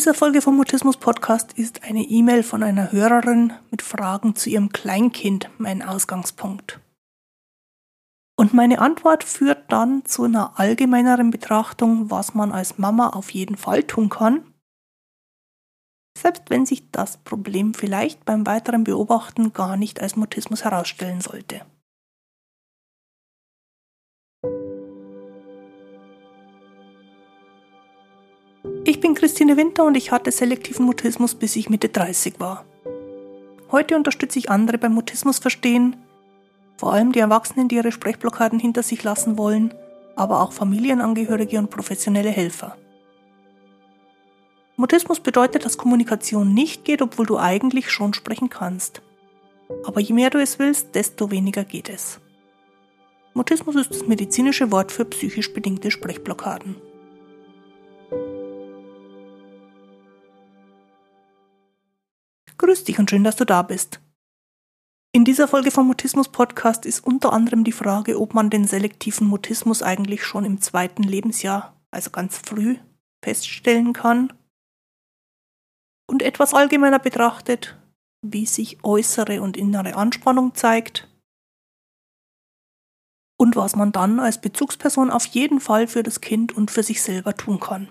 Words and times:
dieser 0.00 0.14
Folge 0.14 0.40
vom 0.40 0.56
Mutismus 0.56 0.96
Podcast 0.96 1.52
ist 1.58 1.82
eine 1.82 2.00
E-Mail 2.00 2.42
von 2.42 2.62
einer 2.62 2.90
Hörerin 2.90 3.52
mit 3.70 3.82
Fragen 3.82 4.34
zu 4.34 4.48
ihrem 4.48 4.70
Kleinkind 4.70 5.50
mein 5.58 5.82
Ausgangspunkt. 5.82 6.80
Und 8.34 8.54
meine 8.54 8.78
Antwort 8.78 9.24
führt 9.24 9.70
dann 9.70 10.06
zu 10.06 10.24
einer 10.24 10.58
allgemeineren 10.58 11.30
Betrachtung, 11.30 12.10
was 12.10 12.32
man 12.32 12.50
als 12.50 12.78
Mama 12.78 13.10
auf 13.10 13.28
jeden 13.32 13.58
Fall 13.58 13.82
tun 13.82 14.08
kann, 14.08 14.42
selbst 16.16 16.44
wenn 16.48 16.64
sich 16.64 16.90
das 16.90 17.18
Problem 17.18 17.74
vielleicht 17.74 18.24
beim 18.24 18.46
weiteren 18.46 18.84
Beobachten 18.84 19.52
gar 19.52 19.76
nicht 19.76 20.00
als 20.00 20.16
Mutismus 20.16 20.64
herausstellen 20.64 21.20
sollte. 21.20 21.60
Ich 29.00 29.02
bin 29.02 29.14
Christine 29.14 29.56
Winter 29.56 29.86
und 29.86 29.96
ich 29.96 30.12
hatte 30.12 30.30
selektiven 30.30 30.84
Mutismus, 30.84 31.34
bis 31.34 31.56
ich 31.56 31.70
Mitte 31.70 31.88
30 31.88 32.38
war. 32.38 32.66
Heute 33.72 33.96
unterstütze 33.96 34.38
ich 34.38 34.50
andere 34.50 34.76
beim 34.76 34.92
Mutismus 34.92 35.38
verstehen, 35.38 35.96
vor 36.76 36.92
allem 36.92 37.12
die 37.12 37.20
Erwachsenen, 37.20 37.68
die 37.68 37.76
ihre 37.76 37.92
Sprechblockaden 37.92 38.58
hinter 38.58 38.82
sich 38.82 39.02
lassen 39.02 39.38
wollen, 39.38 39.72
aber 40.16 40.42
auch 40.42 40.52
Familienangehörige 40.52 41.58
und 41.58 41.70
professionelle 41.70 42.28
Helfer. 42.28 42.76
Mutismus 44.76 45.20
bedeutet, 45.20 45.64
dass 45.64 45.78
Kommunikation 45.78 46.52
nicht 46.52 46.84
geht, 46.84 47.00
obwohl 47.00 47.24
du 47.24 47.38
eigentlich 47.38 47.90
schon 47.90 48.12
sprechen 48.12 48.50
kannst. 48.50 49.00
Aber 49.82 50.00
je 50.02 50.12
mehr 50.12 50.28
du 50.28 50.36
es 50.42 50.58
willst, 50.58 50.94
desto 50.94 51.30
weniger 51.30 51.64
geht 51.64 51.88
es. 51.88 52.20
Mutismus 53.32 53.76
ist 53.76 53.92
das 53.92 54.06
medizinische 54.06 54.70
Wort 54.70 54.92
für 54.92 55.06
psychisch 55.06 55.54
bedingte 55.54 55.90
Sprechblockaden. 55.90 56.76
Grüß 62.60 62.84
dich 62.84 62.98
und 62.98 63.08
schön, 63.08 63.24
dass 63.24 63.36
du 63.36 63.46
da 63.46 63.62
bist. 63.62 64.02
In 65.12 65.24
dieser 65.24 65.48
Folge 65.48 65.70
vom 65.70 65.86
Mutismus 65.86 66.28
Podcast 66.28 66.84
ist 66.84 67.00
unter 67.00 67.32
anderem 67.32 67.64
die 67.64 67.72
Frage, 67.72 68.20
ob 68.20 68.34
man 68.34 68.50
den 68.50 68.66
selektiven 68.66 69.26
Mutismus 69.26 69.82
eigentlich 69.82 70.26
schon 70.26 70.44
im 70.44 70.60
zweiten 70.60 71.02
Lebensjahr, 71.02 71.74
also 71.90 72.10
ganz 72.10 72.36
früh, 72.36 72.76
feststellen 73.24 73.94
kann. 73.94 74.30
Und 76.06 76.20
etwas 76.20 76.52
allgemeiner 76.52 76.98
betrachtet, 76.98 77.78
wie 78.20 78.44
sich 78.44 78.84
äußere 78.84 79.40
und 79.40 79.56
innere 79.56 79.94
Anspannung 79.94 80.54
zeigt 80.54 81.08
und 83.38 83.56
was 83.56 83.74
man 83.74 83.90
dann 83.90 84.20
als 84.20 84.38
Bezugsperson 84.38 85.08
auf 85.08 85.24
jeden 85.24 85.60
Fall 85.60 85.88
für 85.88 86.02
das 86.02 86.20
Kind 86.20 86.54
und 86.54 86.70
für 86.70 86.82
sich 86.82 87.00
selber 87.00 87.34
tun 87.34 87.58
kann. 87.58 87.90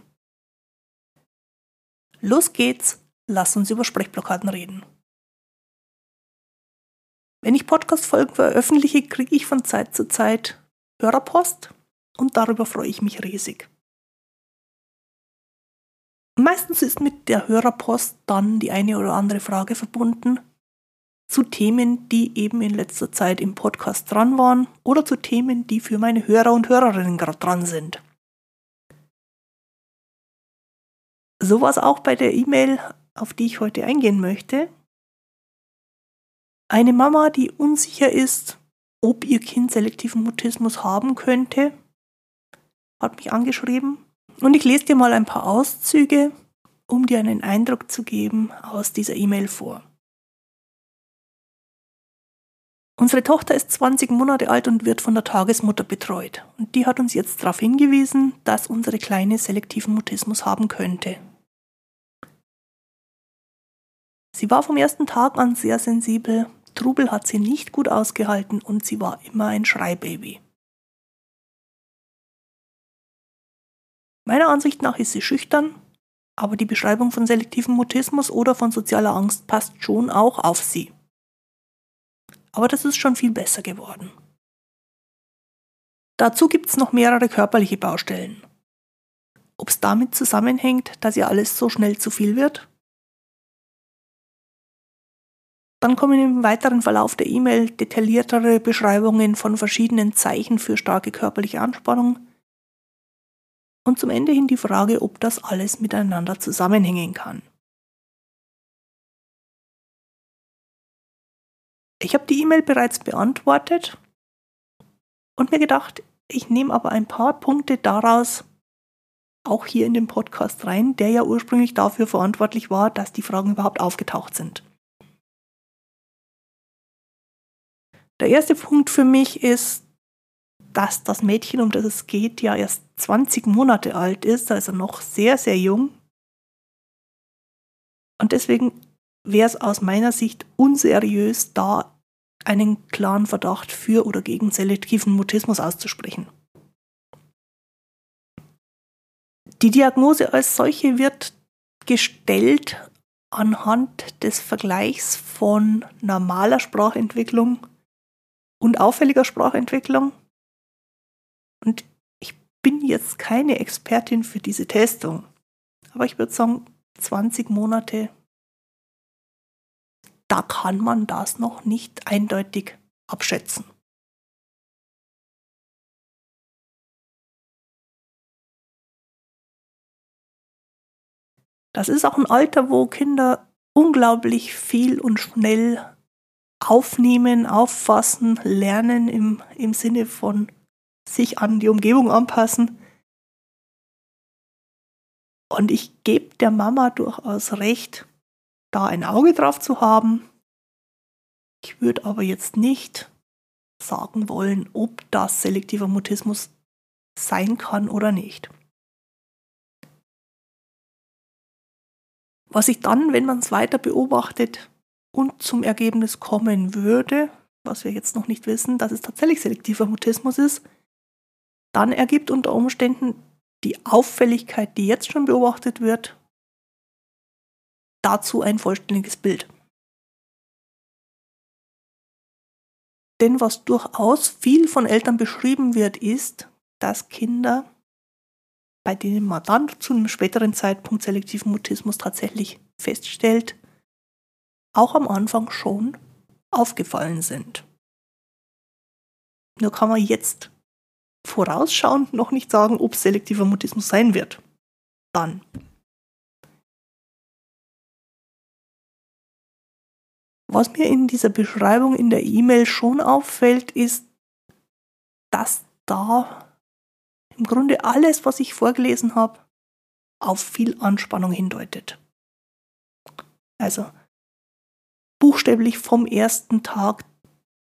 Los 2.22 2.54
geht's, 2.54 3.02
lass 3.30 3.56
uns 3.56 3.70
über 3.70 3.86
Sprechblockaden 3.86 4.50
reden. 4.50 4.84
Wenn 7.42 7.56
ich 7.56 7.68
Podcast-Folgen 7.68 8.36
veröffentliche, 8.36 9.04
kriege 9.04 9.36
ich 9.36 9.46
von 9.46 9.64
Zeit 9.64 9.96
zu 9.96 10.08
Zeit 10.08 10.62
Hörerpost 11.02 11.74
und 12.18 12.36
darüber 12.36 12.66
freue 12.66 12.90
ich 12.90 13.02
mich 13.02 13.24
riesig. 13.24 13.70
Meistens 16.38 16.82
ist 16.82 17.00
mit 17.00 17.30
der 17.30 17.48
Hörerpost 17.48 18.18
dann 18.26 18.60
die 18.60 18.72
eine 18.72 18.98
oder 18.98 19.14
andere 19.14 19.40
Frage 19.40 19.76
verbunden 19.76 20.40
zu 21.30 21.44
Themen, 21.44 22.10
die 22.10 22.38
eben 22.38 22.62
in 22.62 22.74
letzter 22.74 23.12
Zeit 23.12 23.40
im 23.40 23.56
Podcast 23.56 24.12
dran 24.12 24.38
waren 24.38 24.68
oder 24.84 25.06
zu 25.06 25.16
Themen, 25.16 25.68
die 25.68 25.80
für 25.80 26.00
meine 26.00 26.28
Hörer 26.28 26.54
und 26.54 26.68
Hörerinnen 26.68 27.18
gerade 27.18 27.38
dran 27.38 27.66
sind. 27.66 28.02
So 31.42 31.62
war 31.62 31.70
es 31.70 31.78
auch 31.78 32.00
bei 32.00 32.16
der 32.16 32.34
E-Mail, 32.34 32.80
auf 33.15 33.33
die 33.33 33.45
ich 33.45 33.59
heute 33.59 33.86
eingehen 33.86 34.20
möchte. 34.20 34.70
Eine 36.67 36.93
Mama, 36.93 37.30
die 37.30 37.52
unsicher 37.52 38.11
ist, 38.11 38.59
ob 39.02 39.25
ihr 39.25 39.39
Kind 39.39 39.71
selektiven 39.71 40.23
Mutismus 40.23 40.83
haben 40.83 41.15
könnte, 41.15 41.73
hat 43.02 43.17
mich 43.17 43.31
angeschrieben. 43.31 43.97
Und 44.42 44.55
ich 44.55 44.64
lese 44.64 44.86
dir 44.86 44.95
mal 44.95 45.14
ein 45.14 45.25
paar 45.25 45.45
Auszüge, 45.45 46.31
um 46.87 47.05
dir 47.05 47.20
einen 47.20 47.43
Eindruck 47.43 47.92
zu 47.92 48.03
geben 48.03 48.52
aus 48.52 48.93
dieser 48.93 49.15
E-Mail 49.15 49.47
vor. 49.47 49.83
Unsere 52.99 53.23
Tochter 53.23 53.55
ist 53.55 53.71
20 53.71 54.11
Monate 54.11 54.49
alt 54.49 54.67
und 54.67 54.86
wird 54.86 54.99
von 54.99 55.14
der 55.14 55.23
Tagesmutter 55.23 55.86
betreut. 55.86 56.43
Und 56.58 56.76
die 56.76 56.86
hat 56.86 56.99
uns 56.99 57.14
jetzt 57.14 57.41
darauf 57.41 57.59
hingewiesen, 57.59 58.33
dass 58.43 58.67
unsere 58.67 58.97
Kleine 58.97 59.37
selektiven 59.37 59.93
Mutismus 59.93 60.45
haben 60.45 60.67
könnte. 60.67 61.15
Sie 64.39 64.50
war 64.50 64.64
vom 64.64 64.77
ersten 64.77 65.05
Tag 65.05 65.38
an 65.38 65.55
sehr 65.55 65.80
sensibel 65.80 66.50
Trubel 66.73 67.11
hat 67.11 67.27
sie 67.27 67.39
nicht 67.39 67.73
gut 67.73 67.89
ausgehalten 67.89 68.61
und 68.61 68.86
sie 68.86 69.02
war 69.02 69.20
immer 69.26 69.48
ein 69.48 69.66
Schreibaby. 69.66 70.39
Meiner 74.26 74.48
Ansicht 74.48 74.82
nach 74.82 74.98
ist 74.98 75.11
sie 75.11 75.22
schüchtern, 75.22 75.76
aber 76.38 76.55
die 76.55 76.64
Beschreibung 76.66 77.11
von 77.11 77.27
selektivem 77.27 77.76
Mutismus 77.76 78.32
oder 78.32 78.55
von 78.55 78.72
sozialer 78.72 79.14
Angst 79.14 79.45
passt 79.45 79.83
schon 79.83 80.10
auch 80.10 80.39
auf 80.39 80.64
sie. 80.64 80.94
Aber 82.54 82.70
das 82.70 82.86
ist 82.86 82.95
schon 82.95 83.17
viel 83.17 83.32
besser 83.32 83.61
geworden. 83.61 84.10
Dazu 86.16 86.48
gibt 86.48 86.70
es 86.70 86.77
noch 86.77 86.94
mehrere 86.94 87.27
körperliche 87.27 87.77
Baustellen. 87.77 88.42
Ob 89.58 89.67
es 89.67 89.82
damit 89.82 90.16
zusammenhängt, 90.16 90.94
dass 91.02 91.17
ihr 91.17 91.27
alles 91.27 91.58
so 91.58 91.67
schnell 91.67 91.98
zu 91.98 92.10
viel 92.10 92.38
wird? 92.38 92.70
Dann 95.82 95.95
kommen 95.95 96.20
im 96.20 96.44
weiteren 96.44 96.82
Verlauf 96.82 97.16
der 97.16 97.28
E-Mail 97.28 97.70
detailliertere 97.70 98.60
Beschreibungen 98.60 99.36
von 99.36 99.56
verschiedenen 99.56 100.14
Zeichen 100.14 100.60
für 100.60 100.76
starke 100.76 101.12
körperliche 101.12 101.62
Anspannung. 101.62 102.28
Und 103.88 103.98
zum 103.98 104.10
Ende 104.10 104.34
hin 104.34 104.48
die 104.48 104.58
Frage, 104.58 105.02
ob 105.02 105.20
das 105.22 105.42
alles 105.44 105.80
miteinander 105.80 106.38
zusammenhängen 106.39 107.14
kann. 107.14 107.42
Ich 112.02 112.14
habe 112.14 112.26
die 112.26 112.42
E-Mail 112.42 112.62
bereits 112.62 113.00
beantwortet 113.00 113.98
und 115.38 115.52
mir 115.52 115.60
gedacht, 115.60 116.04
ich 116.28 116.50
nehme 116.50 116.73
aber 116.73 116.92
ein 116.92 117.08
paar 117.08 117.39
Punkte 117.39 117.78
daraus 117.78 118.44
auch 119.45 119.66
hier 119.66 119.86
in 119.86 119.94
den 119.94 120.08
Podcast 120.08 120.66
rein, 120.66 120.95
der 120.95 121.10
ja 121.10 121.23
ursprünglich 121.23 121.73
dafür 121.73 122.08
verantwortlich 122.08 122.70
war, 122.70 122.89
dass 122.89 123.14
die 123.14 123.22
Fragen 123.22 123.52
überhaupt 123.52 123.80
aufgetaucht 123.80 124.36
sind. 124.36 124.64
Der 128.19 128.30
erste 128.30 128.56
Punkt 128.56 128.90
für 128.90 129.06
mich 129.06 129.44
ist, 129.44 129.86
dass 130.74 131.04
das 131.04 131.24
Mädchen, 131.24 131.62
um 131.62 131.72
das 131.72 131.86
es 131.86 132.07
geht, 132.07 132.42
ja 132.42 132.56
erst 132.56 132.84
20 132.98 133.48
Monate 133.48 133.96
alt 133.96 134.25
ist, 134.25 134.52
also 134.52 134.72
noch 134.72 135.02
sehr, 135.02 135.38
sehr 135.38 135.57
jung. 135.57 135.90
Und 138.22 138.34
deswegen 138.34 138.81
wäre 139.25 139.48
es 139.48 139.56
aus 139.56 139.81
meiner 139.81 140.12
Sicht 140.12 140.46
unseriös, 140.57 141.54
da 141.54 141.98
einen 142.46 142.88
klaren 142.88 143.25
Verdacht 143.25 143.72
für 143.72 144.06
oder 144.06 144.22
gegen 144.22 144.51
selektiven 144.51 145.13
Mutismus 145.13 145.60
auszusprechen. 145.60 146.28
Die 149.62 149.72
Diagnose 149.72 150.34
als 150.34 150.56
solche 150.56 150.98
wird 150.98 151.34
gestellt 151.86 152.90
anhand 153.31 154.24
des 154.24 154.40
Vergleichs 154.40 155.16
von 155.16 155.86
normaler 156.01 156.60
Sprachentwicklung 156.60 157.60
und 158.59 158.79
auffälliger 158.79 159.25
Sprachentwicklung. 159.25 160.11
Und 161.65 161.85
ich 162.19 162.35
bin 162.61 162.85
jetzt 162.85 163.17
keine 163.17 163.59
Expertin 163.59 164.23
für 164.23 164.39
diese 164.39 164.67
Testung, 164.67 165.25
aber 165.94 166.06
ich 166.06 166.17
würde 166.17 166.31
sagen, 166.31 166.65
20 167.00 167.50
Monate, 167.50 168.09
da 170.27 170.41
kann 170.41 170.77
man 170.77 171.07
das 171.07 171.39
noch 171.39 171.65
nicht 171.65 172.07
eindeutig 172.07 172.77
abschätzen. 173.07 173.65
Das 181.73 181.88
ist 181.88 182.03
auch 182.05 182.17
ein 182.17 182.25
Alter, 182.25 182.69
wo 182.69 182.88
Kinder 182.88 183.47
unglaublich 183.73 184.53
viel 184.53 185.00
und 185.00 185.19
schnell 185.19 185.97
aufnehmen, 186.59 187.45
auffassen, 187.45 188.39
lernen 188.44 189.07
im, 189.07 189.41
im 189.56 189.73
Sinne 189.73 190.06
von 190.06 190.51
sich 191.07 191.39
an 191.39 191.59
die 191.59 191.69
Umgebung 191.69 192.11
anpassen. 192.11 192.79
Und 195.51 195.71
ich 195.71 196.03
gebe 196.03 196.35
der 196.35 196.51
Mama 196.51 196.91
durchaus 196.91 197.53
recht, 197.53 198.06
da 198.71 198.85
ein 198.85 199.03
Auge 199.03 199.33
drauf 199.33 199.59
zu 199.59 199.81
haben. 199.81 200.29
Ich 201.63 201.81
würde 201.81 202.06
aber 202.06 202.21
jetzt 202.21 202.56
nicht 202.56 203.09
sagen 203.81 204.29
wollen, 204.29 204.69
ob 204.73 205.09
das 205.12 205.41
selektiver 205.41 205.88
Mutismus 205.88 206.51
sein 207.17 207.57
kann 207.57 207.89
oder 207.89 208.12
nicht. 208.12 208.50
Was 212.51 212.67
ich 212.67 212.79
dann, 212.79 213.13
wenn 213.13 213.25
man 213.25 213.39
es 213.39 213.51
weiter 213.51 213.77
beobachtet 213.77 214.69
und 215.11 215.41
zum 215.41 215.63
Ergebnis 215.63 216.19
kommen 216.19 216.75
würde, 216.75 217.29
was 217.63 217.83
wir 217.83 217.91
jetzt 217.91 218.15
noch 218.15 218.27
nicht 218.27 218.47
wissen, 218.47 218.77
dass 218.77 218.91
es 218.91 219.01
tatsächlich 219.01 219.41
selektiver 219.41 219.85
Mutismus 219.85 220.38
ist, 220.38 220.63
dann 221.73 221.91
ergibt 221.91 222.31
unter 222.31 222.53
Umständen 222.53 223.21
die 223.63 223.85
Auffälligkeit, 223.85 224.77
die 224.77 224.88
jetzt 224.88 225.11
schon 225.11 225.25
beobachtet 225.25 225.81
wird, 225.81 226.17
dazu 228.01 228.41
ein 228.41 228.59
vollständiges 228.59 229.17
Bild. 229.17 229.47
Denn 233.21 233.41
was 233.41 233.65
durchaus 233.65 234.29
viel 234.29 234.67
von 234.67 234.85
Eltern 234.85 235.17
beschrieben 235.17 235.75
wird, 235.75 235.97
ist, 235.97 236.47
dass 236.79 237.09
Kinder, 237.09 237.69
bei 238.85 238.95
denen 238.95 239.25
man 239.25 239.44
dann 239.44 239.69
zu 239.79 239.94
einem 239.94 240.07
späteren 240.07 240.53
Zeitpunkt 240.53 241.03
selektiven 241.03 241.51
Mutismus 241.51 241.97
tatsächlich 241.97 242.62
feststellt, 242.79 243.58
auch 244.74 244.95
am 244.95 245.07
Anfang 245.07 245.50
schon 245.51 245.98
aufgefallen 246.51 247.21
sind. 247.21 247.66
Nur 249.60 249.71
kann 249.71 249.89
man 249.89 250.01
jetzt 250.01 250.51
vorausschauend 251.27 252.13
noch 252.13 252.31
nicht 252.31 252.50
sagen, 252.50 252.77
ob 252.77 252.95
selektiver 252.95 253.45
Mutismus 253.45 253.88
sein 253.88 254.13
wird. 254.13 254.42
Dann. 255.13 255.42
Was 260.51 260.72
mir 260.72 260.88
in 260.88 261.07
dieser 261.07 261.30
Beschreibung 261.30 261.95
in 261.95 262.10
der 262.10 262.24
E-Mail 262.24 262.65
schon 262.65 263.01
auffällt, 263.01 263.72
ist, 263.72 264.06
dass 265.31 265.63
da 265.86 266.48
im 267.38 267.44
Grunde 267.45 267.83
alles, 267.83 268.25
was 268.25 268.39
ich 268.39 268.54
vorgelesen 268.54 269.15
habe, 269.15 269.39
auf 270.19 270.39
viel 270.39 270.80
Anspannung 270.81 271.31
hindeutet. 271.31 272.00
Also 273.60 273.92
buchstäblich 275.19 275.77
vom 275.77 276.06
ersten 276.06 276.63
Tag 276.63 277.06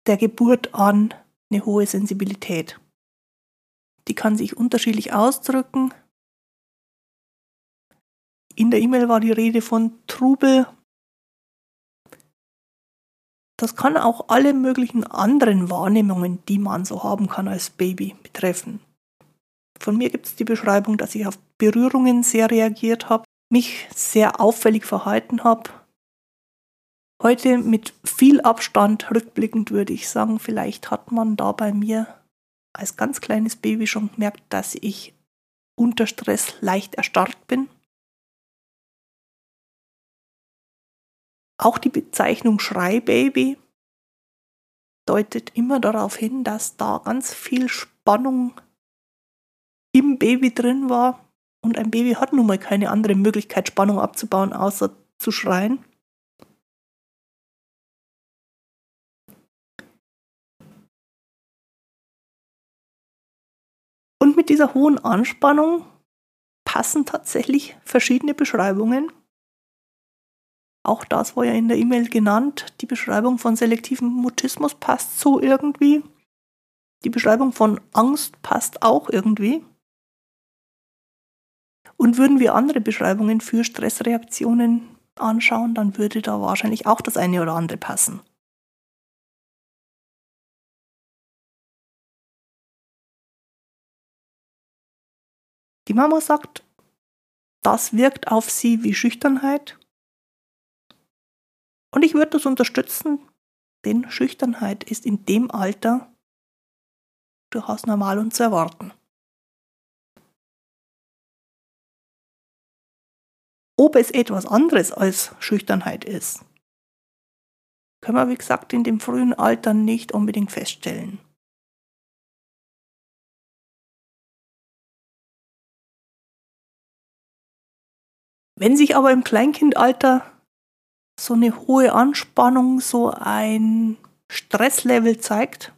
der 0.06 0.18
Geburt 0.18 0.74
an 0.74 1.14
eine 1.52 1.66
hohe 1.66 1.86
Sensibilität. 1.86 2.80
Die 4.08 4.16
kann 4.16 4.38
sich 4.38 4.56
unterschiedlich 4.56 5.14
ausdrücken. 5.14 5.94
In 8.56 8.72
der 8.72 8.80
E-Mail 8.80 9.10
war 9.10 9.20
die 9.20 9.32
Rede 9.32 9.62
von 9.62 9.94
Trubel 10.08 10.66
das 13.58 13.76
kann 13.76 13.98
auch 13.98 14.26
alle 14.30 14.54
möglichen 14.54 15.04
anderen 15.04 15.72
Wahrnehmungen, 15.72 16.44
die 16.48 16.60
man 16.60 16.86
so 16.86 17.04
haben 17.04 17.28
kann 17.28 17.48
als 17.48 17.72
Baby, 17.72 18.16
betreffen. 18.22 18.80
Von 19.80 19.98
mir 19.98 20.12
gibt 20.12 20.28
es 20.28 20.36
die 20.36 20.44
Beschreibung, 20.44 20.98
dass 20.98 21.16
ich 21.16 21.26
auf 21.26 21.40
Berührungen 21.58 22.22
sehr 22.22 22.52
reagiert 22.52 23.10
habe, 23.10 23.24
mich 23.52 23.88
sehr 23.96 24.40
auffällig 24.40 24.86
verhalten 24.86 25.44
habe. 25.44 25.72
Heute 27.22 27.58
mit 27.58 27.96
viel 28.04 28.42
Abstand 28.42 29.10
rückblickend 29.10 29.72
würde 29.72 29.92
ich 29.92 30.08
sagen, 30.08 30.38
vielleicht 30.40 30.92
hat 30.92 31.12
man 31.12 31.36
da 31.36 31.52
bei 31.52 31.74
mir 31.74 32.24
als 32.74 32.96
ganz 32.96 33.22
kleines 33.22 33.56
Baby 33.56 33.88
schon 33.88 34.12
gemerkt, 34.12 34.44
dass 34.50 34.76
ich 34.76 35.16
unter 35.76 36.06
Stress 36.06 36.62
leicht 36.62 36.96
erstarrt 36.96 37.48
bin. 37.48 37.70
Auch 41.60 41.80
die 41.80 41.90
Bezeichnung 41.90 42.60
Schreibaby 42.60 43.58
deutet 45.08 45.56
immer 45.56 45.80
darauf 45.80 46.16
hin, 46.16 46.44
dass 46.44 46.78
da 46.78 47.00
ganz 47.00 47.34
viel 47.34 47.68
Spannung 47.68 48.62
im 49.92 50.20
Baby 50.20 50.54
drin 50.54 50.90
war. 50.90 51.26
Und 51.64 51.80
ein 51.80 51.90
Baby 51.90 52.14
hat 52.14 52.34
nun 52.34 52.46
mal 52.46 52.60
keine 52.60 52.92
andere 52.92 53.16
Möglichkeit, 53.16 53.68
Spannung 53.68 54.00
abzubauen, 54.00 54.54
außer 54.54 54.96
zu 55.18 55.32
schreien. 55.32 55.84
Und 64.28 64.36
mit 64.36 64.50
dieser 64.50 64.74
hohen 64.74 65.00
Anspannung 65.00 65.86
passen 66.66 67.06
tatsächlich 67.06 67.78
verschiedene 67.84 68.34
Beschreibungen 68.34 69.12
auch 70.88 71.04
das 71.04 71.36
war 71.36 71.44
ja 71.44 71.52
in 71.52 71.68
der 71.68 71.78
E-Mail 71.78 72.08
genannt. 72.08 72.66
Die 72.80 72.86
Beschreibung 72.86 73.38
von 73.40 73.58
selektivem 73.58 74.08
Mutismus 74.08 74.74
passt 74.74 75.20
so 75.20 75.42
irgendwie. 75.42 76.02
Die 77.04 77.10
Beschreibung 77.10 77.52
von 77.52 77.82
Angst 77.92 78.42
passt 78.42 78.84
auch 78.84 79.10
irgendwie. 79.10 79.66
Und 81.98 82.18
würden 82.18 82.40
wir 82.40 82.56
andere 82.56 82.80
Beschreibungen 82.80 83.42
für 83.42 83.66
Stressreaktionen 83.66 84.88
anschauen, 85.16 85.74
dann 85.74 85.98
würde 85.98 86.22
da 86.22 86.40
wahrscheinlich 86.40 86.86
auch 86.86 87.02
das 87.02 87.18
eine 87.18 87.42
oder 87.42 87.54
andere 87.54 87.78
passen. 87.78 88.22
Mama 95.98 96.22
sagt, 96.22 96.64
das 97.64 97.94
wirkt 97.94 98.28
auf 98.28 98.50
sie 98.50 98.84
wie 98.84 98.94
Schüchternheit 98.94 99.80
und 101.92 102.04
ich 102.04 102.14
würde 102.14 102.30
das 102.30 102.46
unterstützen, 102.46 103.20
denn 103.84 104.10
Schüchternheit 104.12 104.84
ist 104.84 105.08
in 105.08 105.26
dem 105.26 105.50
Alter 105.50 106.16
durchaus 107.52 107.88
normal 107.88 108.20
und 108.20 108.32
zu 108.32 108.44
erwarten. 108.44 108.94
Ob 113.80 113.96
es 113.96 114.12
etwas 114.12 114.46
anderes 114.46 114.92
als 114.92 115.34
Schüchternheit 115.40 116.06
ist, 116.06 116.46
können 118.02 118.18
wir, 118.18 118.30
wie 118.30 118.36
gesagt, 118.36 118.72
in 118.72 118.84
dem 118.84 119.00
frühen 119.00 119.34
Alter 119.34 119.74
nicht 119.74 120.12
unbedingt 120.12 120.52
feststellen. 120.52 121.27
Wenn 128.60 128.76
sich 128.76 128.96
aber 128.96 129.12
im 129.12 129.24
Kleinkindalter 129.24 130.32
so 131.20 131.36
eine 131.36 131.56
hohe 131.68 131.94
Anspannung, 131.94 132.80
so 132.80 133.12
ein 133.12 133.98
Stresslevel 134.32 135.20
zeigt, 135.20 135.74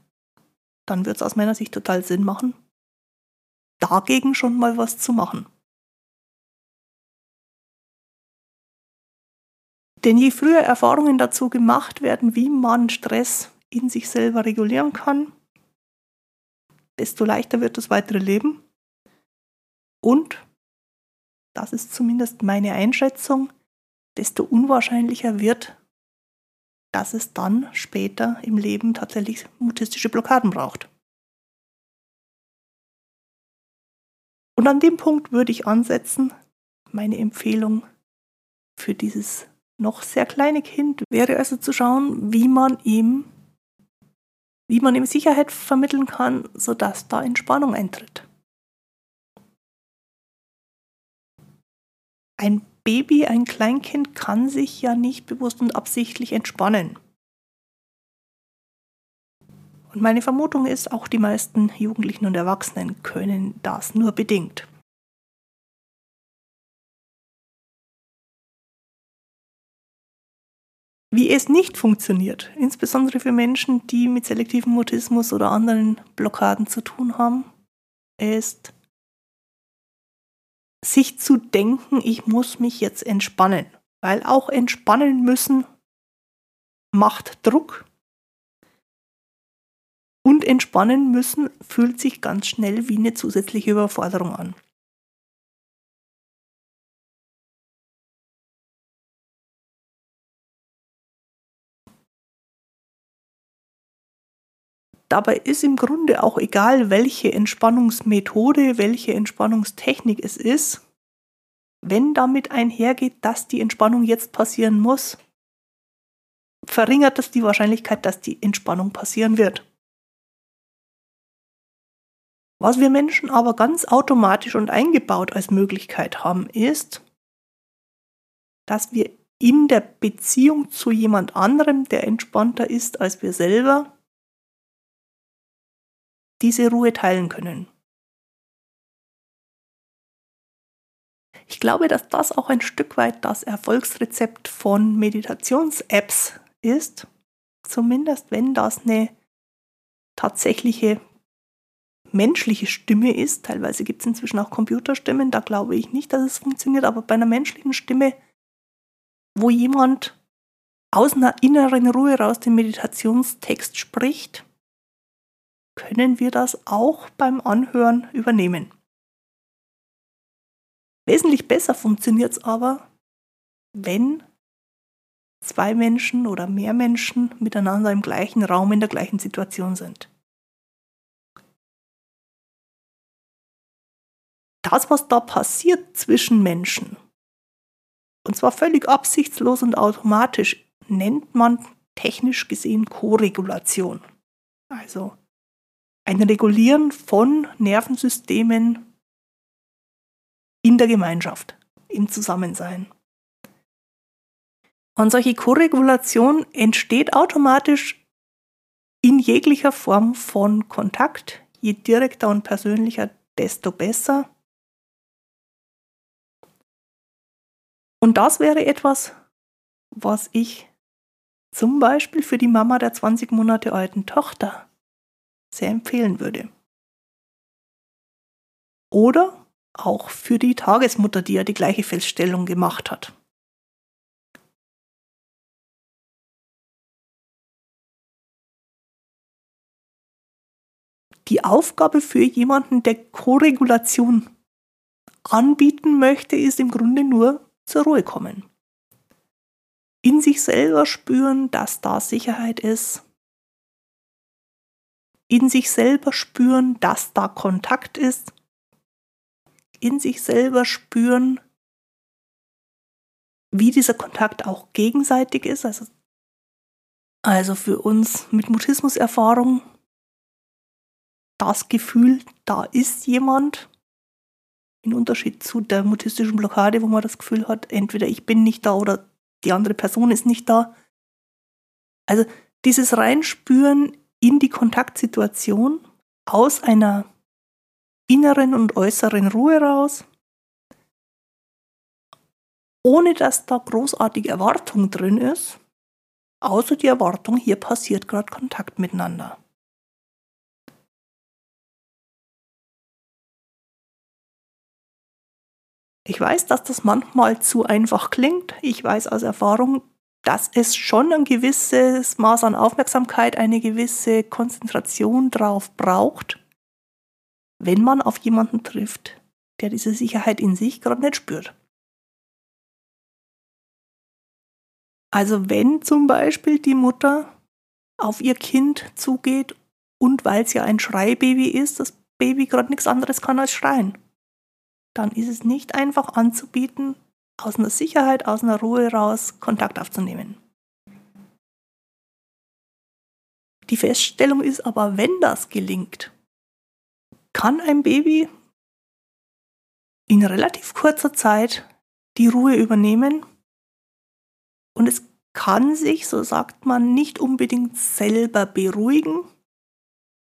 dann 0.86 1.05
wird 1.05 1.17
es 1.17 1.21
aus 1.21 1.36
meiner 1.36 1.55
Sicht 1.55 1.74
total 1.74 2.03
Sinn 2.03 2.24
machen, 2.24 2.53
dagegen 3.79 4.33
schon 4.33 4.57
mal 4.57 4.77
was 4.77 4.98
zu 4.98 5.12
machen. 5.12 5.45
Denn 10.05 10.17
je 10.17 10.31
früher 10.31 10.62
Erfahrungen 10.62 11.17
dazu 11.17 11.50
gemacht 11.50 12.01
werden, 12.01 12.33
wie 12.36 12.50
man 12.50 12.89
Stress 12.89 13.51
in 13.69 13.89
sich 13.89 14.09
selber 14.09 14.45
regulieren 14.45 14.93
kann, 14.93 15.33
desto 16.98 17.25
leichter 17.25 17.59
wird 17.59 17.77
das 17.77 17.89
weitere 17.89 18.19
Leben. 18.19 18.63
Und, 20.01 20.41
das 21.53 21.74
ist 21.74 21.94
zumindest 21.94 22.44
meine 22.44 22.74
Einschätzung, 22.74 23.51
desto 24.18 24.44
unwahrscheinlicher 24.44 25.39
wird, 25.39 25.77
dass 26.91 27.13
es 27.13 27.34
dann 27.34 27.70
später 27.74 28.39
im 28.44 28.58
Leben 28.58 28.94
tatsächlich 28.94 29.46
mutistische 29.60 30.10
Blockaden 30.10 30.50
braucht. 30.50 30.89
Und 34.58 34.68
an 34.68 34.79
dem 34.79 34.98
Punkt 34.98 35.32
würde 35.32 35.51
ich 35.51 35.68
ansetzen. 35.68 36.34
Meine 36.91 37.18
Empfehlung 37.18 37.84
für 38.77 38.94
dieses 38.94 39.48
noch 39.77 40.01
sehr 40.01 40.25
kleine 40.25 40.62
Kind 40.62 41.03
wäre 41.10 41.38
also 41.38 41.56
zu 41.56 41.72
schauen, 41.72 42.34
wie 42.34 42.48
man 42.48 42.77
ihm, 42.84 43.25
wie 44.68 44.82
man 44.82 44.96
ihm 44.96 45.06
Sicherheit 45.06 45.51
vermitteln 45.51 46.06
kann, 46.06 46.50
sodass 46.53 47.08
da 47.08 47.24
Entspannung 47.24 47.74
eintritt. 47.74 48.28
Ein 52.41 52.62
Baby, 52.86 53.25
ein 53.25 53.43
Kleinkind 53.43 54.15
kann 54.15 54.48
sich 54.48 54.81
ja 54.81 54.96
nicht 54.96 55.25
bewusst 55.25 55.60
und 55.60 55.75
absichtlich 55.75 56.31
entspannen. 56.31 56.98
Und 59.93 60.01
meine 60.01 60.22
Vermutung 60.22 60.65
ist, 60.65 60.89
auch 60.93 61.10
die 61.10 61.17
meisten 61.17 61.69
Jugendlichen 61.77 62.25
und 62.25 62.36
Erwachsenen 62.36 63.03
können 63.03 63.60
das 63.62 63.93
nur 63.93 64.13
bedingt. 64.13 64.69
Wie 71.12 71.29
es 71.31 71.50
nicht 71.50 71.75
funktioniert, 71.75 72.51
insbesondere 72.55 73.19
für 73.19 73.34
Menschen, 73.34 73.86
die 73.88 74.08
mit 74.08 74.25
selektivem 74.25 74.72
Mutismus 74.72 75.34
oder 75.34 75.51
anderen 75.51 76.00
Blockaden 76.15 76.67
zu 76.67 76.79
tun 76.79 77.17
haben, 77.17 77.43
ist 78.17 78.74
sich 80.83 81.19
zu 81.19 81.38
denken, 81.38 82.01
ich 82.03 82.27
muss 82.27 82.59
mich 82.59 82.79
jetzt 82.79 83.05
entspannen. 83.05 83.65
Weil 84.01 84.24
auch 84.24 84.50
entspannen 84.50 85.24
müssen 85.24 85.65
macht 86.91 87.45
Druck. 87.45 87.86
Und 90.24 90.45
entspannen 90.45 91.12
müssen 91.12 91.50
fühlt 91.67 92.00
sich 92.00 92.21
ganz 92.21 92.48
schnell 92.48 92.88
wie 92.88 92.98
eine 92.98 93.13
zusätzliche 93.13 93.71
Überforderung 93.71 94.36
an. 94.36 94.55
Dabei 105.10 105.38
ist 105.38 105.63
im 105.63 105.75
Grunde 105.75 106.24
auch 106.24 106.38
egal, 106.38 106.89
welche 106.89 107.34
Entspannungsmethode, 107.34 108.78
welche 108.78 109.13
Entspannungstechnik 109.13 110.24
es 110.24 110.38
ist, 110.38 110.88
wenn 111.82 112.13
damit 112.13 112.51
einhergeht, 112.51 113.18
dass 113.22 113.48
die 113.48 113.62
Entspannung 113.62 114.04
jetzt 114.04 114.32
passieren 114.32 114.80
muss, 114.80 115.18
verringert 116.66 117.18
das 117.18 117.32
die 117.32 117.44
Wahrscheinlichkeit, 117.44 118.06
dass 118.06 118.22
die 118.22 118.42
Entspannung 118.42 118.92
passieren 118.92 119.38
wird. 119.38 119.66
Was 122.62 122.80
wir 122.80 122.89
Menschen 122.89 123.30
aber 123.30 123.56
ganz 123.56 123.86
automatisch 123.86 124.56
und 124.56 124.70
eingebaut 124.70 125.34
als 125.34 125.50
Möglichkeit 125.50 126.25
haben, 126.25 126.50
ist, 126.50 127.01
dass 128.68 128.92
wir 128.92 129.10
in 129.42 129.70
der 129.70 129.80
Beziehung 129.80 130.70
zu 130.70 130.92
jemand 130.92 131.38
anderem, 131.38 131.86
der 131.86 132.06
entspannter 132.06 132.70
ist 132.70 133.00
als 133.00 133.22
wir 133.22 133.32
selber, 133.32 133.98
diese 136.41 136.69
Ruhe 136.69 136.93
teilen 136.93 137.29
können. 137.29 137.67
Ich 141.48 141.60
glaube, 141.60 141.88
dass 141.88 142.08
das 142.08 142.31
auch 142.31 142.50
ein 142.50 142.62
Stück 142.62 142.96
weit 142.96 143.25
das 143.25 143.43
Erfolgsrezept 143.43 144.48
von 144.48 144.96
Meditations-Apps 144.98 146.39
ist, 146.62 147.08
zumindest 147.63 148.29
wenn 148.29 148.53
das 148.53 148.86
eine 148.86 149.10
tatsächliche 150.15 151.01
menschliche 152.12 152.67
Stimme 152.67 153.15
ist. 153.15 153.46
Teilweise 153.46 153.84
gibt 153.84 154.01
es 154.01 154.05
inzwischen 154.05 154.39
auch 154.39 154.51
Computerstimmen, 154.51 155.31
da 155.31 155.39
glaube 155.39 155.75
ich 155.75 155.91
nicht, 155.91 156.13
dass 156.13 156.22
es 156.22 156.38
funktioniert, 156.39 156.84
aber 156.84 157.01
bei 157.01 157.15
einer 157.15 157.25
menschlichen 157.25 157.74
Stimme, 157.74 158.13
wo 159.36 159.50
jemand 159.50 160.19
aus 160.91 161.13
einer 161.13 161.36
inneren 161.41 161.88
Ruhe 161.88 162.15
raus 162.15 162.39
den 162.39 162.55
Meditationstext 162.55 163.77
spricht, 163.77 164.46
können 165.79 166.19
wir 166.19 166.29
das 166.29 166.67
auch 166.67 167.09
beim 167.12 167.39
Anhören 167.39 168.09
übernehmen. 168.12 168.74
Wesentlich 171.07 171.48
besser 171.48 171.74
funktioniert 171.74 172.33
es 172.33 172.43
aber, 172.43 172.91
wenn 173.74 174.24
zwei 175.41 175.74
Menschen 175.74 176.27
oder 176.27 176.48
mehr 176.48 176.74
Menschen 176.74 177.33
miteinander 177.39 177.91
im 177.91 178.01
gleichen 178.01 178.43
Raum 178.43 178.74
in 178.74 178.81
der 178.81 178.89
gleichen 178.89 179.19
Situation 179.19 179.77
sind. 179.77 180.12
Das, 184.62 184.89
was 184.89 185.07
da 185.07 185.21
passiert 185.21 185.95
zwischen 185.95 186.43
Menschen, 186.43 186.98
und 188.27 188.36
zwar 188.36 188.51
völlig 188.51 188.88
absichtslos 188.89 189.63
und 189.63 189.77
automatisch, 189.77 190.69
nennt 190.89 191.33
man 191.33 191.65
technisch 191.95 192.50
gesehen 192.50 192.86
Koregulation. 192.86 194.03
Also 194.67 195.17
ein 196.10 196.24
Regulieren 196.24 196.92
von 196.92 197.48
Nervensystemen 197.60 198.98
in 200.63 200.80
der 200.80 200.88
Gemeinschaft, 200.88 201.56
im 201.88 202.10
Zusammensein. 202.10 202.92
Und 204.98 205.12
solche 205.12 205.36
Koregulation 205.36 206.48
entsteht 206.51 207.13
automatisch 207.13 208.04
in 209.04 209.20
jeglicher 209.20 209.72
Form 209.72 210.16
von 210.16 210.68
Kontakt. 210.68 211.44
Je 211.62 211.74
direkter 211.74 212.30
und 212.30 212.42
persönlicher, 212.42 213.12
desto 213.38 213.72
besser. 213.72 214.36
Und 218.01 218.18
das 218.18 218.39
wäre 218.39 218.66
etwas, 218.66 219.13
was 219.96 220.32
ich 220.34 220.68
zum 221.56 221.78
Beispiel 221.80 222.24
für 222.24 222.39
die 222.39 222.48
Mama 222.48 222.80
der 222.80 222.94
20 222.94 223.32
Monate 223.32 223.74
alten 223.74 224.08
Tochter 224.08 224.68
sehr 225.53 225.70
empfehlen 225.70 226.20
würde. 226.20 226.50
Oder 228.91 229.46
auch 229.74 230.10
für 230.10 230.39
die 230.39 230.56
Tagesmutter, 230.56 231.22
die 231.22 231.34
ja 231.34 231.44
die 231.44 231.53
gleiche 231.53 231.84
Feststellung 231.84 232.46
gemacht 232.46 232.91
hat. 232.91 233.13
Die 241.27 241.44
Aufgabe 241.44 242.01
für 242.01 242.24
jemanden, 242.24 242.82
der 242.82 242.96
Koregulation 242.96 244.29
anbieten 245.24 246.00
möchte, 246.00 246.36
ist 246.36 246.60
im 246.60 246.72
Grunde 246.72 247.03
nur 247.03 247.51
zur 247.68 247.84
Ruhe 247.84 248.01
kommen. 248.01 248.50
In 250.01 250.22
sich 250.22 250.41
selber 250.41 250.88
spüren, 250.88 251.51
dass 251.51 251.82
da 251.82 252.00
Sicherheit 252.00 252.60
ist, 252.60 253.06
in 255.29 255.48
sich 255.48 255.69
selber 255.69 256.12
spüren, 256.12 256.79
dass 256.79 257.13
da 257.13 257.27
Kontakt 257.27 257.98
ist, 257.98 258.33
in 259.79 260.00
sich 260.00 260.21
selber 260.21 260.65
spüren, 260.65 261.39
wie 263.51 263.71
dieser 263.71 263.93
Kontakt 263.93 264.45
auch 264.45 264.74
gegenseitig 264.74 265.45
ist. 265.45 265.65
Also, 265.65 265.86
also 267.21 267.55
für 267.55 267.79
uns 267.79 268.31
mit 268.31 268.50
Mutismus-Erfahrung 268.50 269.62
das 271.38 271.69
Gefühl, 271.69 272.21
da 272.45 272.63
ist 272.65 273.07
jemand, 273.07 273.69
in 274.81 274.93
Unterschied 274.93 275.43
zu 275.43 275.62
der 275.62 275.83
mutistischen 275.83 276.36
Blockade, 276.36 276.81
wo 276.81 276.88
man 276.88 277.01
das 277.01 277.17
Gefühl 277.17 277.48
hat, 277.48 277.71
entweder 277.71 278.07
ich 278.07 278.25
bin 278.25 278.43
nicht 278.43 278.65
da 278.65 278.74
oder 278.74 279.09
die 279.43 279.53
andere 279.53 279.74
Person 279.74 280.12
ist 280.12 280.25
nicht 280.25 280.50
da. 280.50 280.75
Also 282.07 282.25
dieses 282.65 282.98
Reinspüren 282.98 283.95
in 284.19 284.39
die 284.39 284.49
Kontaktsituation 284.49 285.85
aus 286.25 286.63
einer 286.63 287.05
inneren 288.07 288.53
und 288.53 288.75
äußeren 288.75 289.27
Ruhe 289.27 289.59
raus, 289.59 290.03
ohne 292.83 293.13
dass 293.13 293.45
da 293.45 293.57
großartige 293.57 294.29
Erwartung 294.29 294.89
drin 294.89 295.17
ist, 295.17 295.59
außer 296.41 296.75
die 296.75 296.88
Erwartung, 296.88 297.38
hier 297.38 297.57
passiert 297.57 298.07
gerade 298.07 298.31
Kontakt 298.31 298.79
miteinander. 298.79 299.38
Ich 306.07 306.19
weiß, 306.19 306.47
dass 306.47 306.63
das 306.63 306.83
manchmal 306.83 307.39
zu 307.39 307.65
einfach 307.65 308.09
klingt. 308.09 308.55
Ich 308.63 308.83
weiß 308.83 309.07
aus 309.09 309.21
Erfahrung, 309.21 309.83
dass 310.23 310.49
es 310.53 310.75
schon 310.75 311.13
ein 311.13 311.23
gewisses 311.23 312.17
Maß 312.17 312.43
an 312.43 312.55
Aufmerksamkeit, 312.55 313.38
eine 313.38 313.61
gewisse 313.61 314.23
Konzentration 314.23 315.31
drauf 315.31 315.75
braucht, 315.75 316.39
wenn 317.59 317.81
man 317.81 318.01
auf 318.01 318.17
jemanden 318.17 318.63
trifft, 318.63 319.21
der 319.61 319.69
diese 319.69 319.93
Sicherheit 319.93 320.39
in 320.39 320.55
sich 320.55 320.81
gerade 320.81 321.01
nicht 321.01 321.15
spürt. 321.15 321.55
Also 325.11 325.49
wenn 325.49 325.81
zum 325.81 326.07
Beispiel 326.07 326.59
die 326.59 326.75
Mutter 326.75 327.35
auf 327.97 328.21
ihr 328.21 328.35
Kind 328.35 328.91
zugeht 328.95 329.55
und 329.99 330.23
weil 330.23 330.43
es 330.43 330.53
ja 330.53 330.63
ein 330.63 330.79
Schreibaby 330.79 331.49
ist, 331.49 331.79
das 331.79 331.93
Baby 332.17 332.45
gerade 332.45 332.69
nichts 332.69 332.88
anderes 332.88 333.21
kann 333.21 333.39
als 333.39 333.51
schreien, 333.51 333.97
dann 334.93 335.11
ist 335.11 335.27
es 335.27 335.43
nicht 335.43 335.75
einfach 335.75 336.13
anzubieten, 336.13 336.95
aus 337.46 337.58
einer 337.58 337.69
Sicherheit, 337.69 338.25
aus 338.27 338.43
einer 338.43 338.60
Ruhe 338.60 338.91
raus 338.91 339.39
Kontakt 339.39 339.79
aufzunehmen. 339.79 340.38
Die 343.69 343.77
Feststellung 343.77 344.41
ist 344.41 344.65
aber, 344.65 344.98
wenn 344.98 345.12
das 345.22 345.50
gelingt, 345.50 346.12
kann 347.34 347.62
ein 347.62 347.84
Baby 347.84 348.27
in 350.08 350.25
relativ 350.25 350.74
kurzer 350.74 351.13
Zeit 351.13 351.67
die 352.17 352.27
Ruhe 352.27 352.55
übernehmen 352.55 353.25
und 354.74 354.88
es 354.88 355.03
kann 355.34 355.75
sich, 355.75 356.08
so 356.08 356.24
sagt 356.24 356.65
man, 356.65 356.93
nicht 356.93 357.19
unbedingt 357.19 357.77
selber 357.77 358.46
beruhigen, 358.46 359.24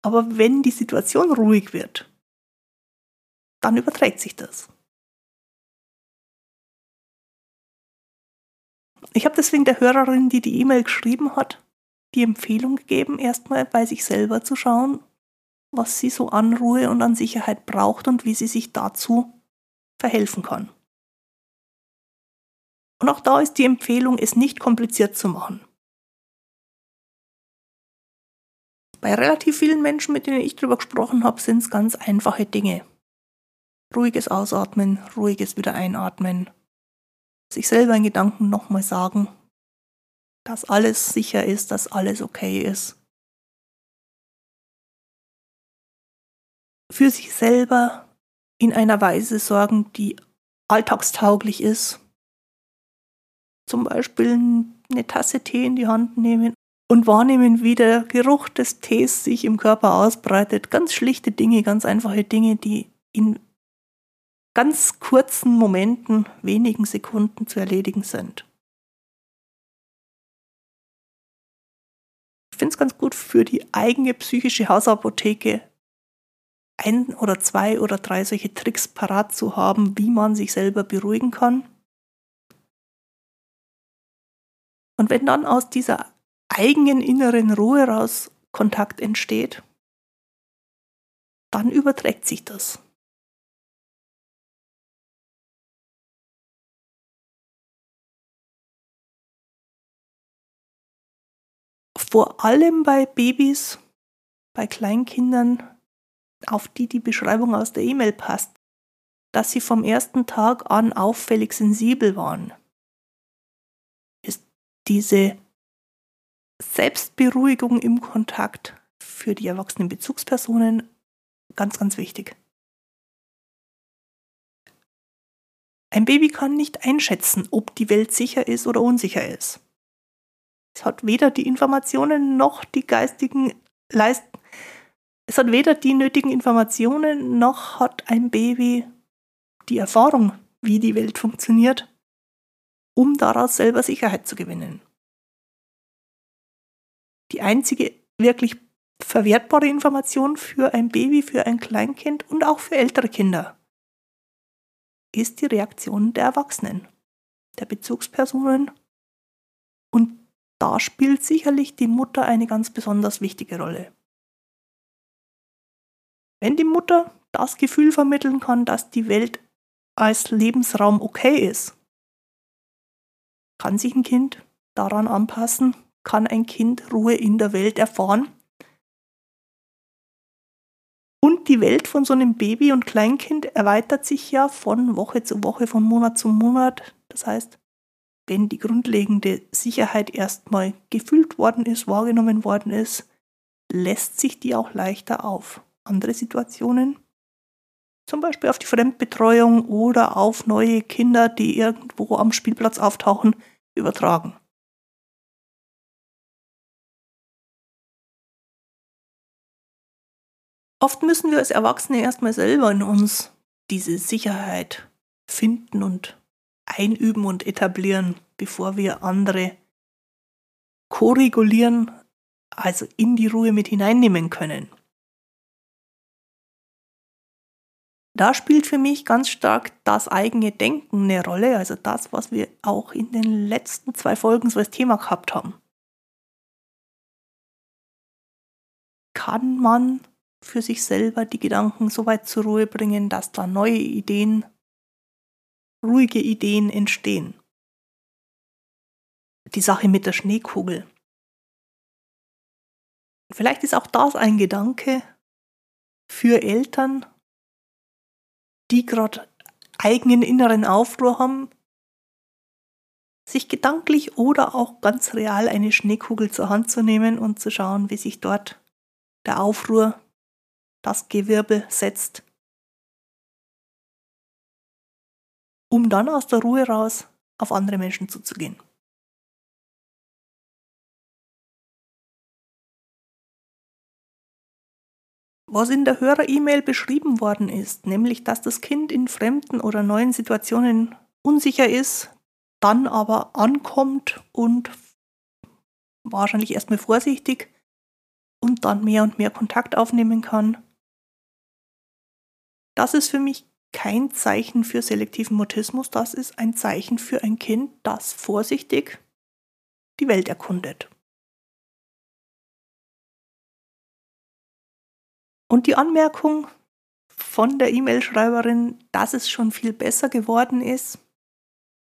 aber 0.02 0.38
wenn 0.38 0.62
die 0.62 0.70
Situation 0.70 1.32
ruhig 1.32 1.73
wird, 1.73 2.08
dann 3.61 3.76
überträgt 3.76 4.20
sich 4.20 4.37
das. 4.37 4.68
Ich 9.16 9.25
habe 9.25 9.37
deswegen 9.37 9.64
der 9.64 9.78
Hörerin, 9.80 10.28
die 10.28 10.40
die 10.40 10.61
E-Mail 10.61 10.83
geschrieben 10.83 11.37
hat, 11.37 11.64
die 12.14 12.25
Empfehlung 12.25 12.76
gegeben, 12.76 13.18
erstmal 13.18 13.64
bei 13.64 13.87
sich 13.87 14.04
selber 14.04 14.42
zu 14.42 14.56
schauen, 14.56 15.00
was 15.71 16.00
sie 16.00 16.11
so 16.11 16.28
an 16.28 16.54
Ruhe 16.54 16.90
und 16.90 17.00
an 17.00 17.14
Sicherheit 17.14 17.64
braucht 17.64 18.09
und 18.09 18.25
wie 18.25 18.35
sie 18.35 18.49
sich 18.49 18.73
dazu 18.73 19.40
verhelfen 20.00 20.42
kann. 20.42 20.68
Und 23.00 23.09
auch 23.09 23.21
da 23.21 23.40
ist 23.40 23.54
die 23.54 23.64
Empfehlung, 23.64 24.18
es 24.18 24.35
nicht 24.35 24.59
kompliziert 24.59 25.16
zu 25.16 25.28
machen. 25.28 25.61
Bei 29.00 29.14
relativ 29.14 29.59
vielen 29.59 29.83
Menschen, 29.83 30.12
mit 30.12 30.26
denen 30.26 30.40
ich 30.40 30.56
darüber 30.56 30.76
gesprochen 30.76 31.23
habe, 31.23 31.40
sind 31.40 31.59
es 31.59 31.71
ganz 31.71 31.94
einfache 31.94 32.47
Dinge. 32.47 32.85
Ruhiges 33.94 34.28
Ausatmen, 34.28 34.99
ruhiges 35.16 35.56
Wieder 35.56 35.75
einatmen, 35.75 36.50
sich 37.54 37.68
selber 37.68 37.94
in 37.96 38.02
Gedanken 38.02 38.50
nochmal 38.50 38.82
sagen, 38.82 39.28
dass 40.46 40.64
alles 40.64 41.06
sicher 41.08 41.44
ist, 41.44 41.70
dass 41.70 41.87
alles 41.87 42.20
okay 42.20 42.61
ist. 42.61 42.99
für 46.94 47.11
sich 47.11 47.34
selber 47.34 48.08
in 48.58 48.73
einer 48.73 49.00
Weise 49.00 49.40
sorgen, 49.40 49.92
die 49.94 50.16
alltagstauglich 50.68 51.62
ist. 51.62 52.00
Zum 53.68 53.84
Beispiel 53.84 54.38
eine 54.92 55.06
Tasse 55.06 55.40
Tee 55.40 55.66
in 55.66 55.76
die 55.76 55.88
Hand 55.88 56.16
nehmen 56.16 56.54
und 56.88 57.06
wahrnehmen, 57.06 57.62
wie 57.62 57.75
der 57.75 58.04
Geruch 58.04 58.49
des 58.49 58.80
Tees 58.80 59.25
sich 59.25 59.44
im 59.44 59.56
Körper 59.56 59.94
ausbreitet. 59.94 60.70
Ganz 60.70 60.92
schlichte 60.92 61.32
Dinge, 61.32 61.62
ganz 61.62 61.84
einfache 61.84 62.23
Dinge, 62.23 62.56
die 62.56 62.90
in 63.12 63.40
ganz 64.54 65.00
kurzen 65.00 65.52
Momenten, 65.52 66.26
wenigen 66.42 66.84
Sekunden 66.84 67.46
zu 67.46 67.61
erledigen 67.61 68.02
sind. 68.02 68.46
Ich 72.52 72.58
finde 72.58 72.73
es 72.73 72.78
ganz 72.78 72.96
gut 72.96 73.16
für 73.16 73.44
die 73.44 73.66
eigene 73.75 74.14
psychische 74.14 74.68
Hausapotheke 74.68 75.68
ein 76.76 77.14
oder 77.14 77.38
zwei 77.40 77.80
oder 77.80 77.99
drei 77.99 78.25
solche 78.25 78.52
Tricks 78.52 78.88
parat 78.88 79.34
zu 79.34 79.56
haben, 79.56 79.96
wie 79.99 80.11
man 80.11 80.34
sich 80.34 80.52
selber 80.52 80.84
beruhigen 80.84 81.30
kann. 81.30 81.68
Und 84.96 85.11
wenn 85.11 85.26
dann 85.26 85.44
aus 85.44 85.70
dieser 85.70 86.12
eigenen 86.49 87.00
inneren 87.00 87.52
Ruhe 87.52 87.84
raus 87.84 88.30
Kontakt 88.52 89.00
entsteht, 89.00 89.62
dann 91.50 91.70
überträgt 91.70 92.26
sich 92.26 92.44
das. 92.44 92.83
Vor 102.14 102.44
allem 102.44 102.85
bei 102.85 103.06
Babys, 103.06 103.80
bei 104.52 104.68
Kleinkindern, 104.68 105.64
auf 106.47 106.68
die 106.68 106.87
die 106.87 107.00
Beschreibung 107.00 107.56
aus 107.56 107.73
der 107.73 107.83
E-Mail 107.83 108.12
passt, 108.12 108.54
dass 109.33 109.50
sie 109.50 109.61
vom 109.61 109.83
ersten 109.83 110.25
Tag 110.25 110.71
an 110.71 110.92
auffällig 110.92 111.54
sensibel 111.54 112.14
waren, 112.14 112.52
ist 114.25 114.47
diese 114.87 115.37
Selbstberuhigung 116.62 117.80
im 117.80 118.00
Kontakt 118.00 118.80
für 119.02 119.35
die 119.35 119.49
erwachsenen 119.49 119.88
Bezugspersonen 119.88 120.88
ganz, 121.56 121.80
ganz 121.80 121.97
wichtig. 121.97 122.37
Ein 125.90 126.04
Baby 126.04 126.28
kann 126.28 126.54
nicht 126.54 126.85
einschätzen, 126.85 127.49
ob 127.50 127.75
die 127.75 127.90
Welt 127.90 128.12
sicher 128.12 128.47
ist 128.47 128.68
oder 128.68 128.83
unsicher 128.83 129.26
ist. 129.26 129.63
Es 130.76 130.85
hat 130.85 131.07
weder 131.07 131.31
die 131.31 131.47
Informationen 131.47 132.37
noch 132.37 132.64
die 132.64 132.87
geistigen 132.87 133.54
Leist 133.93 134.25
es 135.26 135.38
hat 135.38 135.50
weder 135.50 135.75
die 135.75 135.95
nötigen 135.95 136.31
Informationen 136.31 137.38
noch 137.38 137.81
hat 137.81 138.11
ein 138.11 138.31
Baby 138.31 138.87
die 139.69 139.78
Erfahrung, 139.78 140.33
wie 140.61 140.78
die 140.78 140.95
Welt 140.95 141.19
funktioniert, 141.19 141.90
um 142.95 143.16
daraus 143.16 143.57
selber 143.57 143.83
Sicherheit 143.83 144.26
zu 144.26 144.37
gewinnen. 144.37 144.83
Die 147.33 147.40
einzige 147.40 147.95
wirklich 148.19 148.57
verwertbare 149.02 149.66
Information 149.66 150.37
für 150.37 150.75
ein 150.75 150.91
Baby, 150.91 151.23
für 151.23 151.47
ein 151.47 151.58
Kleinkind 151.58 152.28
und 152.30 152.45
auch 152.45 152.58
für 152.58 152.76
ältere 152.76 153.08
Kinder 153.08 153.58
ist 155.15 155.41
die 155.41 155.47
Reaktion 155.47 156.13
der 156.13 156.25
Erwachsenen, 156.25 156.89
der 157.58 157.67
Bezugspersonen 157.67 158.71
und 159.93 160.24
da 160.64 160.80
spielt 160.80 161.22
sicherlich 161.22 161.76
die 161.76 161.86
Mutter 161.86 162.24
eine 162.24 162.46
ganz 162.46 162.70
besonders 162.70 163.20
wichtige 163.20 163.58
Rolle. 163.58 163.92
Wenn 166.40 166.56
die 166.56 166.64
Mutter 166.64 167.12
das 167.32 167.58
Gefühl 167.58 167.92
vermitteln 167.92 168.40
kann, 168.40 168.64
dass 168.64 168.88
die 168.88 169.06
Welt 169.06 169.40
als 169.94 170.30
Lebensraum 170.30 171.02
okay 171.02 171.46
ist, 171.46 171.76
kann 173.58 173.76
sich 173.76 173.94
ein 173.94 174.04
Kind 174.04 174.42
daran 174.74 175.06
anpassen, 175.06 175.76
kann 176.02 176.26
ein 176.26 176.46
Kind 176.46 176.90
Ruhe 176.94 177.12
in 177.12 177.36
der 177.36 177.52
Welt 177.52 177.78
erfahren. 177.78 178.32
Und 181.22 181.48
die 181.48 181.60
Welt 181.60 181.88
von 181.88 182.06
so 182.06 182.14
einem 182.14 182.36
Baby 182.36 182.72
und 182.72 182.86
Kleinkind 182.86 183.54
erweitert 183.54 184.06
sich 184.06 184.30
ja 184.30 184.48
von 184.48 184.96
Woche 184.96 185.22
zu 185.22 185.44
Woche, 185.44 185.66
von 185.66 185.82
Monat 185.82 186.16
zu 186.16 186.28
Monat. 186.28 186.94
Das 187.08 187.26
heißt, 187.26 187.58
wenn 188.26 188.49
die 188.49 188.58
grundlegende 188.58 189.43
Sicherheit 189.52 190.15
erstmal 190.15 190.73
gefühlt 190.91 191.39
worden 191.39 191.67
ist, 191.67 191.87
wahrgenommen 191.87 192.45
worden 192.45 192.73
ist, 192.73 193.08
lässt 193.71 194.21
sich 194.21 194.41
die 194.41 194.54
auch 194.54 194.73
leichter 194.75 195.25
auf 195.25 195.63
andere 195.84 196.15
Situationen, 196.15 196.99
zum 198.06 198.21
Beispiel 198.21 198.50
auf 198.50 198.58
die 198.58 198.67
Fremdbetreuung 198.67 199.67
oder 199.67 200.17
auf 200.17 200.47
neue 200.47 200.82
Kinder, 200.82 201.28
die 201.28 201.58
irgendwo 201.58 202.17
am 202.17 202.32
Spielplatz 202.32 202.78
auftauchen, 202.78 203.34
übertragen. 203.75 204.37
Oft 210.80 211.02
müssen 211.02 211.30
wir 211.30 211.39
als 211.39 211.50
Erwachsene 211.50 212.02
erstmal 212.02 212.34
selber 212.34 212.71
in 212.71 212.82
uns 212.82 213.32
diese 213.71 213.97
Sicherheit 213.97 214.91
finden 215.26 215.82
und 215.82 216.21
einüben 216.66 217.24
und 217.24 217.46
etablieren, 217.46 218.16
bevor 218.36 218.76
wir 218.76 219.02
andere 219.02 219.56
koregulieren, 220.88 221.90
also 222.50 222.86
in 222.96 223.16
die 223.16 223.26
Ruhe 223.26 223.52
mit 223.52 223.68
hineinnehmen 223.68 224.30
können. 224.30 224.68
Da 228.16 228.32
spielt 228.32 228.66
für 228.66 228.78
mich 228.78 229.04
ganz 229.04 229.28
stark 229.28 229.72
das 229.82 230.06
eigene 230.06 230.52
Denken 230.52 231.04
eine 231.04 231.24
Rolle, 231.24 231.58
also 231.58 231.74
das, 231.74 232.12
was 232.12 232.30
wir 232.30 232.48
auch 232.62 232.92
in 232.92 233.10
den 233.10 233.48
letzten 233.48 233.92
zwei 233.94 234.14
Folgen 234.14 234.50
so 234.50 234.60
als 234.60 234.70
Thema 234.70 234.96
gehabt 234.96 235.34
haben. 235.34 235.54
Kann 239.14 239.58
man 239.58 240.00
für 240.40 240.62
sich 240.62 240.84
selber 240.84 241.24
die 241.24 241.40
Gedanken 241.40 241.90
so 241.90 242.06
weit 242.06 242.28
zur 242.28 242.44
Ruhe 242.44 242.66
bringen, 242.68 243.08
dass 243.08 243.32
da 243.32 243.48
neue 243.48 243.78
Ideen 243.78 244.44
ruhige 245.84 246.18
Ideen 246.18 246.70
entstehen. 246.70 247.38
Die 249.54 249.60
Sache 249.60 249.88
mit 249.88 250.06
der 250.06 250.12
Schneekugel. 250.12 250.90
Vielleicht 253.32 253.62
ist 253.62 253.75
auch 253.75 253.86
das 253.86 254.16
ein 254.16 254.38
Gedanke 254.38 255.02
für 256.10 256.42
Eltern, 256.42 257.06
die 258.70 258.86
gerade 258.86 259.28
eigenen 259.78 260.23
inneren 260.23 260.64
Aufruhr 260.64 261.18
haben, 261.18 261.50
sich 263.28 263.49
gedanklich 263.49 264.18
oder 264.18 264.54
auch 264.54 264.80
ganz 264.80 265.14
real 265.14 265.49
eine 265.49 265.73
Schneekugel 265.73 266.30
zur 266.30 266.49
Hand 266.49 266.70
zu 266.70 266.82
nehmen 266.82 267.18
und 267.18 267.40
zu 267.40 267.50
schauen, 267.50 267.90
wie 267.90 267.97
sich 267.97 268.20
dort 268.20 268.60
der 269.26 269.40
Aufruhr, 269.40 270.00
das 270.82 271.08
Gewirbel 271.08 271.64
setzt 271.68 272.24
um 275.75 275.89
dann 275.89 276.08
aus 276.08 276.28
der 276.28 276.39
Ruhe 276.39 276.65
raus 276.65 277.08
auf 277.37 277.50
andere 277.50 277.78
Menschen 277.78 278.08
zuzugehen. 278.08 278.56
Was 285.50 285.71
in 285.71 285.84
der 285.84 285.99
Hörer-E-Mail 285.99 286.63
beschrieben 286.63 287.21
worden 287.21 287.49
ist, 287.49 287.87
nämlich 287.87 288.23
dass 288.23 288.41
das 288.41 288.60
Kind 288.60 288.93
in 288.93 289.08
fremden 289.08 289.60
oder 289.60 289.82
neuen 289.82 290.13
Situationen 290.13 290.95
unsicher 291.23 291.69
ist, 291.69 292.10
dann 292.60 292.87
aber 292.87 293.34
ankommt 293.34 294.23
und 294.30 294.71
wahrscheinlich 296.04 296.54
erstmal 296.54 296.78
vorsichtig 296.78 297.52
und 298.41 298.65
dann 298.65 298.84
mehr 298.84 299.02
und 299.02 299.19
mehr 299.19 299.30
Kontakt 299.30 299.76
aufnehmen 299.76 300.23
kann. 300.23 300.63
Das 302.76 302.95
ist 302.95 303.08
für 303.08 303.19
mich 303.19 303.45
kein 303.75 304.10
Zeichen 304.13 304.65
für 304.65 304.80
selektiven 304.80 305.37
Mutismus, 305.37 305.91
das 305.91 306.15
ist 306.15 306.39
ein 306.39 306.54
Zeichen 306.54 306.99
für 306.99 307.23
ein 307.23 307.39
Kind, 307.39 307.73
das 307.82 308.15
vorsichtig 308.15 308.99
die 310.00 310.08
Welt 310.08 310.28
erkundet. 310.28 310.89
Und 315.50 315.67
die 315.67 315.75
Anmerkung 315.75 316.47
von 317.08 317.58
der 317.58 317.73
E-Mail-Schreiberin, 317.73 318.78
dass 318.93 319.13
es 319.13 319.28
schon 319.28 319.50
viel 319.50 319.73
besser 319.73 320.08
geworden 320.08 320.63
ist, 320.63 320.99